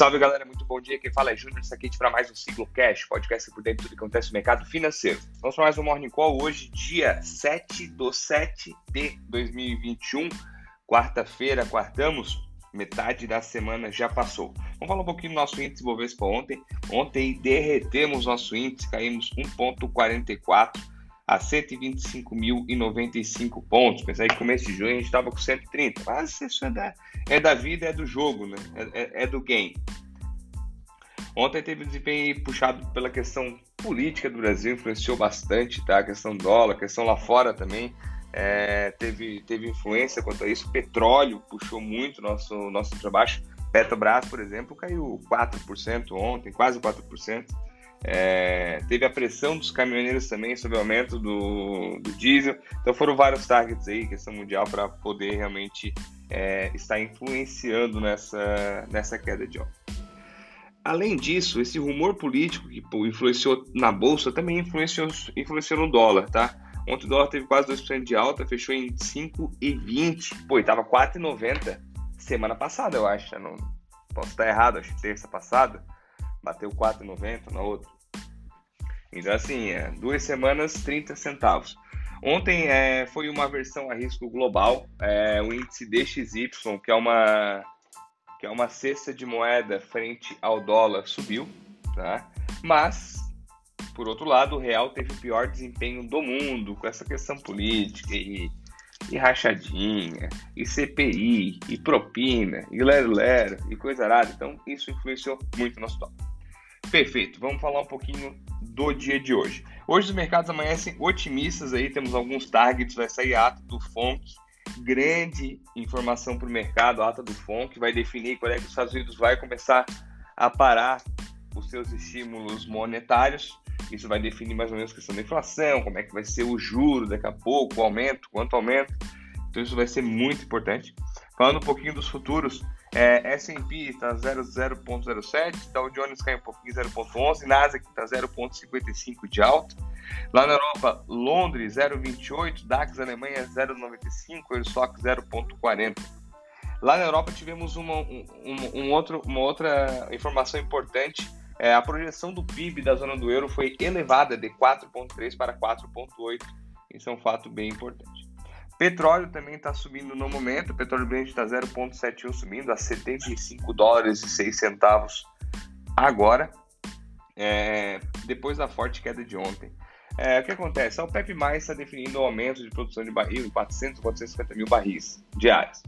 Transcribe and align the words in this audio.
Salve 0.00 0.18
galera, 0.18 0.46
muito 0.46 0.64
bom 0.64 0.80
dia. 0.80 0.98
Quem 0.98 1.12
fala 1.12 1.30
é 1.30 1.36
Júnior 1.36 1.62
Saquete 1.62 1.98
para 1.98 2.08
mais 2.08 2.30
um 2.30 2.34
Ciclo 2.34 2.66
Cash, 2.68 3.04
podcast 3.04 3.50
por 3.50 3.62
dentro 3.62 3.82
de 3.82 3.88
tudo 3.90 3.98
que 3.98 4.02
acontece 4.02 4.28
no 4.28 4.32
mercado 4.32 4.64
financeiro. 4.64 5.20
Vamos 5.42 5.54
para 5.54 5.64
mais 5.64 5.76
um 5.76 5.82
Morning 5.82 6.08
Call 6.08 6.42
hoje, 6.42 6.70
dia 6.70 7.20
7 7.20 7.86
do 7.88 8.10
7 8.10 8.74
de 8.90 9.20
2021, 9.28 10.30
quarta-feira, 10.86 11.66
quartamos, 11.66 12.40
metade 12.72 13.26
da 13.26 13.42
semana 13.42 13.92
já 13.92 14.08
passou. 14.08 14.54
Vamos 14.78 14.88
falar 14.88 15.02
um 15.02 15.04
pouquinho 15.04 15.34
do 15.34 15.36
nosso 15.36 15.60
índice 15.60 15.84
Bovespa 15.84 16.24
ontem. 16.24 16.64
Ontem 16.90 17.38
derretemos 17.38 18.24
nosso 18.24 18.56
índice, 18.56 18.90
caímos 18.90 19.28
1,44 19.36 20.80
a 21.30 21.38
125.095 21.38 23.64
pontos. 23.68 24.02
Pensar 24.02 24.26
que 24.26 24.34
começo 24.34 24.66
de 24.66 24.76
junho 24.76 24.90
a 24.90 24.94
gente 24.94 25.04
estava 25.04 25.30
com 25.30 25.38
130, 25.38 26.02
mas 26.04 26.40
isso 26.40 26.64
é 26.64 26.70
da, 26.70 26.92
é 27.28 27.38
da 27.38 27.54
vida, 27.54 27.86
é 27.86 27.92
do 27.92 28.04
jogo, 28.04 28.48
né? 28.48 28.56
é, 28.74 28.82
é, 29.00 29.22
é 29.22 29.26
do 29.28 29.40
game. 29.40 29.76
Ontem 31.36 31.62
teve 31.62 31.84
um 31.84 31.86
desempenho 31.86 32.42
puxado 32.42 32.84
pela 32.88 33.08
questão 33.08 33.60
política 33.76 34.28
do 34.28 34.38
Brasil, 34.38 34.74
influenciou 34.74 35.16
bastante, 35.16 35.86
tá? 35.86 36.00
A 36.00 36.04
questão 36.04 36.36
dólar, 36.36 36.74
a 36.74 36.78
questão 36.78 37.04
lá 37.04 37.16
fora 37.16 37.54
também. 37.54 37.94
É, 38.32 38.90
teve, 38.98 39.40
teve 39.42 39.70
influência 39.70 40.24
quanto 40.24 40.42
a 40.42 40.48
isso. 40.48 40.68
Petróleo 40.72 41.40
puxou 41.48 41.80
muito 41.80 42.20
nosso, 42.20 42.56
nosso 42.72 42.98
para 42.98 43.08
baixo. 43.08 43.40
Petrobras, 43.70 44.28
por 44.28 44.40
exemplo, 44.40 44.74
caiu 44.74 45.20
4% 45.30 46.10
ontem, 46.10 46.50
quase 46.50 46.80
4%. 46.80 47.46
É, 48.02 48.80
teve 48.88 49.04
a 49.04 49.10
pressão 49.10 49.58
dos 49.58 49.70
caminhoneiros 49.70 50.26
também 50.26 50.56
sobre 50.56 50.76
o 50.76 50.80
aumento 50.80 51.18
do, 51.18 51.98
do 52.00 52.12
diesel. 52.12 52.56
Então 52.80 52.94
foram 52.94 53.14
vários 53.14 53.46
targets 53.46 53.86
aí, 53.88 54.06
questão 54.06 54.32
mundial, 54.32 54.64
para 54.64 54.88
poder 54.88 55.36
realmente 55.36 55.92
é, 56.30 56.70
estar 56.74 56.98
influenciando 56.98 58.00
nessa, 58.00 58.86
nessa 58.90 59.18
queda 59.18 59.46
de 59.46 59.58
óleo. 59.58 59.70
Além 60.82 61.14
disso, 61.14 61.60
esse 61.60 61.78
rumor 61.78 62.14
político 62.14 62.68
que 62.68 62.80
pô, 62.80 63.06
influenciou 63.06 63.64
na 63.74 63.92
bolsa 63.92 64.32
também 64.32 64.58
influenciou, 64.58 65.08
influenciou 65.36 65.80
no 65.80 65.90
dólar, 65.90 66.30
tá? 66.30 66.54
Ontem 66.88 67.04
o 67.04 67.08
dólar 67.08 67.28
teve 67.28 67.46
quase 67.46 67.68
2% 67.68 68.02
de 68.02 68.16
alta, 68.16 68.46
fechou 68.46 68.74
em 68.74 68.88
5,20. 68.88 70.46
Pô, 70.48 70.58
e 70.58 70.64
tava 70.64 70.82
4,90 70.82 71.78
semana 72.16 72.54
passada, 72.54 72.96
eu 72.96 73.06
acho. 73.06 73.34
Eu 73.34 73.40
não 73.40 73.56
posso 74.14 74.30
estar 74.30 74.48
errado, 74.48 74.78
acho 74.78 74.94
que 74.94 75.02
terça 75.02 75.28
passada 75.28 75.84
bateu 76.42 76.70
4,90 76.70 77.52
na 77.52 77.60
outra. 77.60 77.90
Então, 79.12 79.32
assim, 79.32 79.70
é, 79.70 79.90
duas 79.92 80.22
semanas, 80.22 80.74
30 80.74 81.16
centavos. 81.16 81.76
Ontem 82.22 82.68
é, 82.68 83.06
foi 83.06 83.28
uma 83.28 83.48
versão 83.48 83.90
a 83.90 83.94
risco 83.94 84.28
global, 84.28 84.86
é, 85.00 85.40
o 85.40 85.52
índice 85.52 85.88
DXY, 85.88 86.50
que 86.84 86.90
é 86.90 86.94
uma 86.94 87.64
que 88.38 88.46
é 88.46 88.50
uma 88.50 88.70
cesta 88.70 89.12
de 89.12 89.26
moeda 89.26 89.78
frente 89.78 90.34
ao 90.40 90.62
dólar, 90.62 91.06
subiu, 91.06 91.46
tá? 91.94 92.26
Mas, 92.64 93.16
por 93.94 94.08
outro 94.08 94.24
lado, 94.24 94.56
o 94.56 94.58
real 94.58 94.90
teve 94.90 95.12
o 95.12 95.16
pior 95.16 95.46
desempenho 95.46 96.08
do 96.08 96.22
mundo 96.22 96.74
com 96.74 96.86
essa 96.86 97.04
questão 97.04 97.36
política 97.36 98.14
e, 98.14 98.48
e 99.12 99.18
rachadinha, 99.18 100.30
e 100.56 100.64
CPI, 100.64 101.60
e 101.68 101.78
propina, 101.78 102.66
e 102.72 102.82
lero-lero, 102.82 103.58
e 103.70 103.76
coisa 103.76 104.04
arada. 104.04 104.32
Então, 104.34 104.56
isso 104.66 104.90
influenciou 104.90 105.38
muito 105.58 105.74
no 105.74 105.82
nosso 105.82 105.98
dólar. 105.98 106.29
Perfeito, 106.90 107.38
vamos 107.38 107.60
falar 107.60 107.82
um 107.82 107.86
pouquinho 107.86 108.36
do 108.62 108.92
dia 108.92 109.20
de 109.20 109.32
hoje. 109.32 109.64
Hoje 109.86 110.08
os 110.08 110.14
mercados 110.14 110.50
amanhecem 110.50 110.96
otimistas 110.98 111.72
aí, 111.72 111.88
temos 111.88 112.14
alguns 112.14 112.50
targets, 112.50 112.96
vai 112.96 113.08
sair 113.08 113.32
a 113.34 113.46
ata 113.46 113.62
do 113.62 113.78
FONC, 113.78 114.34
grande 114.78 115.60
informação 115.76 116.36
para 116.36 116.48
o 116.48 116.50
mercado, 116.50 117.00
a 117.00 117.08
ata 117.08 117.22
do 117.22 117.32
FONC, 117.32 117.78
vai 117.78 117.92
definir 117.92 118.38
quando 118.38 118.52
é 118.52 118.54
que 118.56 118.62
os 118.62 118.70
Estados 118.70 118.92
Unidos 118.92 119.16
vai 119.16 119.36
começar 119.36 119.86
a 120.36 120.50
parar 120.50 121.00
os 121.54 121.70
seus 121.70 121.92
estímulos 121.92 122.66
monetários. 122.66 123.56
Isso 123.92 124.08
vai 124.08 124.20
definir 124.20 124.54
mais 124.54 124.72
ou 124.72 124.76
menos 124.76 124.90
a 124.90 124.94
questão 124.96 125.14
da 125.14 125.22
inflação, 125.22 125.82
como 125.82 125.96
é 125.96 126.02
que 126.02 126.12
vai 126.12 126.24
ser 126.24 126.42
o 126.42 126.58
juro 126.58 127.06
daqui 127.06 127.26
a 127.26 127.32
pouco, 127.32 127.80
o 127.80 127.84
aumento, 127.84 128.28
quanto 128.32 128.56
aumento. 128.56 128.92
Então 129.48 129.62
isso 129.62 129.76
vai 129.76 129.86
ser 129.86 130.02
muito 130.02 130.44
importante. 130.44 130.92
Falando 131.40 131.56
um 131.56 131.60
pouquinho 131.60 131.94
dos 131.94 132.06
futuros, 132.06 132.62
é, 132.94 133.32
S&P 133.32 133.88
está 133.88 134.14
0,07, 134.14 135.72
Dow 135.72 135.88
Jones 135.88 136.20
cai 136.20 136.34
um 136.34 136.40
pouquinho 136.40 136.74
0,11, 136.74 137.46
Nasdaq 137.46 137.82
está 137.88 138.04
0,55 138.04 139.26
de 139.26 139.40
alta. 139.40 139.74
Lá 140.34 140.46
na 140.46 140.52
Europa, 140.52 141.02
Londres 141.08 141.76
0,28, 141.76 142.66
DAX 142.66 143.00
Alemanha 143.00 143.48
0,95, 143.56 144.42
Eurostock 144.50 145.00
0,40. 145.00 145.98
Lá 146.82 146.98
na 146.98 147.04
Europa 147.06 147.32
tivemos 147.32 147.74
uma, 147.74 148.00
um, 148.00 148.26
um 148.74 148.92
outro, 148.92 149.22
uma 149.24 149.40
outra 149.40 150.10
informação 150.12 150.60
importante. 150.60 151.26
É, 151.58 151.72
a 151.72 151.80
projeção 151.80 152.34
do 152.34 152.44
PIB 152.44 152.82
da 152.82 152.94
zona 152.94 153.16
do 153.16 153.30
euro 153.30 153.48
foi 153.48 153.78
elevada 153.80 154.36
de 154.36 154.50
4,3 154.50 155.34
para 155.38 155.58
4,8. 155.58 156.38
Isso 156.94 157.08
é 157.08 157.12
um 157.14 157.18
fato 157.18 157.48
bem 157.48 157.70
importante. 157.70 158.29
Petróleo 158.80 159.28
também 159.28 159.56
está 159.56 159.74
subindo 159.74 160.16
no 160.16 160.26
momento. 160.26 160.70
O 160.70 160.74
petróleo 160.74 161.04
Brent 161.04 161.28
está 161.28 161.44
0,71 161.44 162.32
subindo 162.32 162.72
a 162.72 162.78
75 162.78 163.74
dólares 163.74 164.22
e 164.22 164.28
6 164.30 164.58
centavos 164.58 165.22
agora, 165.94 166.50
é, 167.36 168.00
depois 168.24 168.56
da 168.56 168.68
forte 168.68 169.02
queda 169.02 169.22
de 169.22 169.36
ontem. 169.36 169.70
É, 170.16 170.40
o 170.40 170.44
que 170.44 170.52
acontece? 170.52 170.98
A 170.98 171.04
OPEP 171.04 171.36
está 171.56 171.74
definindo 171.74 172.18
o 172.18 172.24
aumento 172.24 172.62
de 172.62 172.70
produção 172.70 173.04
de 173.04 173.10
barril 173.10 173.44
em 173.44 173.50
400, 173.50 174.00
450 174.00 174.54
mil 174.54 174.66
barris 174.66 175.22
diários. 175.36 175.82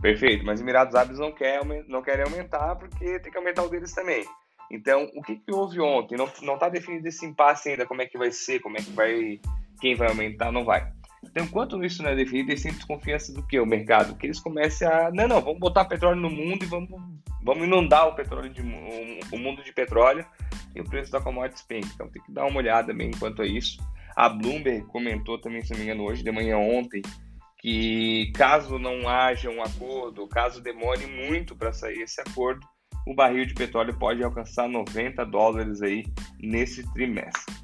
Perfeito, 0.00 0.46
mas 0.46 0.58
Emirados 0.58 0.94
Árabes 0.94 1.18
não, 1.18 1.30
quer, 1.30 1.62
não 1.86 2.00
querem 2.00 2.24
aumentar 2.24 2.76
porque 2.76 3.20
tem 3.20 3.30
que 3.30 3.36
aumentar 3.36 3.64
o 3.64 3.68
deles 3.68 3.92
também. 3.92 4.24
Então, 4.70 5.06
o 5.14 5.22
que, 5.22 5.36
que 5.36 5.52
houve 5.52 5.82
ontem? 5.82 6.16
Não 6.16 6.54
está 6.54 6.70
definido 6.70 7.06
esse 7.08 7.26
impasse 7.26 7.68
ainda, 7.68 7.84
como 7.84 8.00
é 8.00 8.06
que 8.06 8.16
vai 8.16 8.32
ser, 8.32 8.60
como 8.60 8.78
é 8.78 8.80
que 8.80 8.92
vai, 8.92 9.38
quem 9.82 9.94
vai 9.94 10.08
aumentar, 10.08 10.50
não 10.50 10.64
vai. 10.64 10.96
Então, 11.30 11.44
enquanto 11.44 11.82
isso 11.84 12.02
não 12.02 12.10
é 12.10 12.16
definido, 12.16 12.50
eles 12.50 12.62
têm 12.62 12.72
desconfiança 12.72 13.32
do 13.32 13.42
que? 13.42 13.60
O 13.60 13.66
mercado? 13.66 14.16
Que 14.16 14.26
eles 14.26 14.40
comecem 14.40 14.86
a. 14.86 15.10
Não, 15.10 15.28
não, 15.28 15.40
vamos 15.40 15.58
botar 15.58 15.84
petróleo 15.84 16.20
no 16.20 16.30
mundo 16.30 16.64
e 16.64 16.66
vamos, 16.66 16.88
vamos 17.42 17.64
inundar 17.64 18.08
o 18.08 18.14
petróleo 18.14 18.50
de, 18.50 18.62
o, 18.62 19.36
o 19.36 19.38
mundo 19.38 19.62
de 19.62 19.72
petróleo 19.72 20.24
e 20.74 20.80
o 20.80 20.84
preço 20.84 21.12
da 21.12 21.20
commodity 21.20 21.54
despenca. 21.54 21.88
Então 21.94 22.08
tem 22.08 22.22
que 22.22 22.32
dar 22.32 22.46
uma 22.46 22.58
olhada 22.58 22.92
bem 22.94 23.08
enquanto 23.08 23.42
a 23.42 23.46
isso. 23.46 23.78
A 24.16 24.28
Bloomberg 24.28 24.84
comentou 24.86 25.38
também, 25.38 25.62
se 25.62 25.70
não 25.70 25.78
me 25.78 25.84
engano, 25.84 26.04
hoje 26.04 26.24
de 26.24 26.32
manhã 26.32 26.56
ontem, 26.56 27.02
que 27.58 28.32
caso 28.34 28.78
não 28.78 29.08
haja 29.08 29.50
um 29.50 29.62
acordo, 29.62 30.26
caso 30.26 30.60
demore 30.60 31.06
muito 31.06 31.54
para 31.54 31.72
sair 31.72 32.02
esse 32.02 32.20
acordo, 32.20 32.66
o 33.06 33.14
barril 33.14 33.46
de 33.46 33.54
petróleo 33.54 33.96
pode 33.96 34.22
alcançar 34.22 34.68
90 34.68 35.24
dólares 35.24 35.82
aí 35.82 36.04
nesse 36.40 36.82
trimestre. 36.92 37.54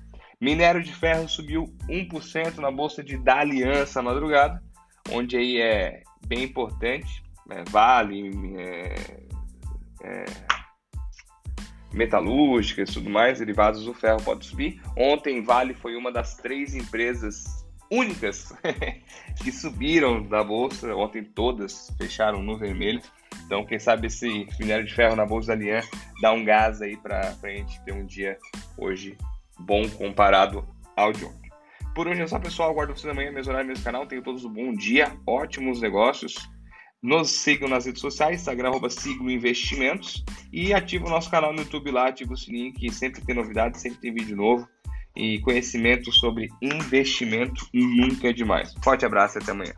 Minério 0.45 0.83
de 0.83 0.95
ferro 0.95 1.27
subiu 1.27 1.75
1% 1.89 2.59
na 2.59 2.71
bolsa 2.71 3.03
de 3.03 3.19
Aliança 3.27 4.03
madrugada, 4.03 4.63
onde 5.11 5.39
aí 5.39 5.59
é 5.59 6.03
bem 6.27 6.43
importante, 6.43 7.25
né? 7.47 7.65
Vale, 7.71 8.31
é, 8.59 8.95
é, 10.03 10.25
metalúrgicas 11.95 12.91
e 12.91 12.93
tudo 12.93 13.09
mais, 13.09 13.39
derivados 13.39 13.87
do 13.87 13.95
ferro 13.95 14.23
pode 14.23 14.45
subir. 14.45 14.83
Ontem 14.95 15.43
Vale 15.43 15.73
foi 15.73 15.97
uma 15.97 16.13
das 16.13 16.37
três 16.37 16.75
empresas 16.75 17.67
únicas 17.91 18.53
que 19.43 19.51
subiram 19.51 20.23
da 20.25 20.45
bolsa, 20.45 20.95
ontem 20.95 21.25
todas 21.25 21.91
fecharam 21.97 22.43
no 22.43 22.59
vermelho. 22.59 23.01
Então, 23.47 23.65
quem 23.65 23.79
sabe 23.79 24.09
esse 24.09 24.47
minério 24.61 24.85
de 24.85 24.93
ferro 24.93 25.17
na 25.17 25.25
bolsa 25.25 25.49
da 25.49 25.53
Aliança 25.55 25.89
dá 26.21 26.33
um 26.33 26.45
gás 26.45 26.83
aí 26.83 26.99
para 26.99 27.35
a 27.43 27.49
gente 27.49 27.83
ter 27.83 27.95
um 27.95 28.05
dia 28.05 28.37
hoje 28.77 29.17
bom 29.59 29.89
comparado 29.89 30.67
ao 30.97 31.13
de 31.13 31.25
ontem. 31.25 31.51
Por 31.95 32.09
hoje 32.09 32.23
é 32.23 32.27
só, 32.27 32.39
pessoal. 32.39 32.71
Aguardo 32.71 32.97
vocês 32.97 33.11
amanhã, 33.11 33.31
mesmo 33.31 33.53
horário, 33.53 33.69
mesmo 33.69 33.85
canal. 33.85 34.07
Tenham 34.07 34.23
todos 34.23 34.45
um 34.45 34.53
bom 34.53 34.75
dia, 34.75 35.17
ótimos 35.27 35.81
negócios. 35.81 36.35
Nos 37.03 37.31
sigam 37.31 37.69
nas 37.69 37.85
redes 37.85 38.01
sociais, 38.01 38.41
Instagram, 38.41 38.71
arroba 38.71 38.91
Siglo 38.91 39.31
Investimentos. 39.31 40.25
E 40.53 40.73
ativa 40.73 41.07
o 41.07 41.11
nosso 41.11 41.31
canal 41.31 41.53
no 41.53 41.61
YouTube 41.61 41.91
lá, 41.91 42.09
ativa 42.09 42.33
o 42.33 42.37
sininho 42.37 42.73
que 42.73 42.91
sempre 42.93 43.21
tem 43.23 43.35
novidade, 43.35 43.79
sempre 43.79 43.99
tem 44.01 44.13
vídeo 44.13 44.37
novo. 44.37 44.67
E 45.15 45.39
conhecimento 45.41 46.11
sobre 46.11 46.49
investimento 46.61 47.69
nunca 47.73 48.31
é 48.31 48.33
demais. 48.33 48.75
Forte 48.83 49.07
abraço 49.07 49.39
e 49.39 49.43
até 49.43 49.53
amanhã. 49.53 49.75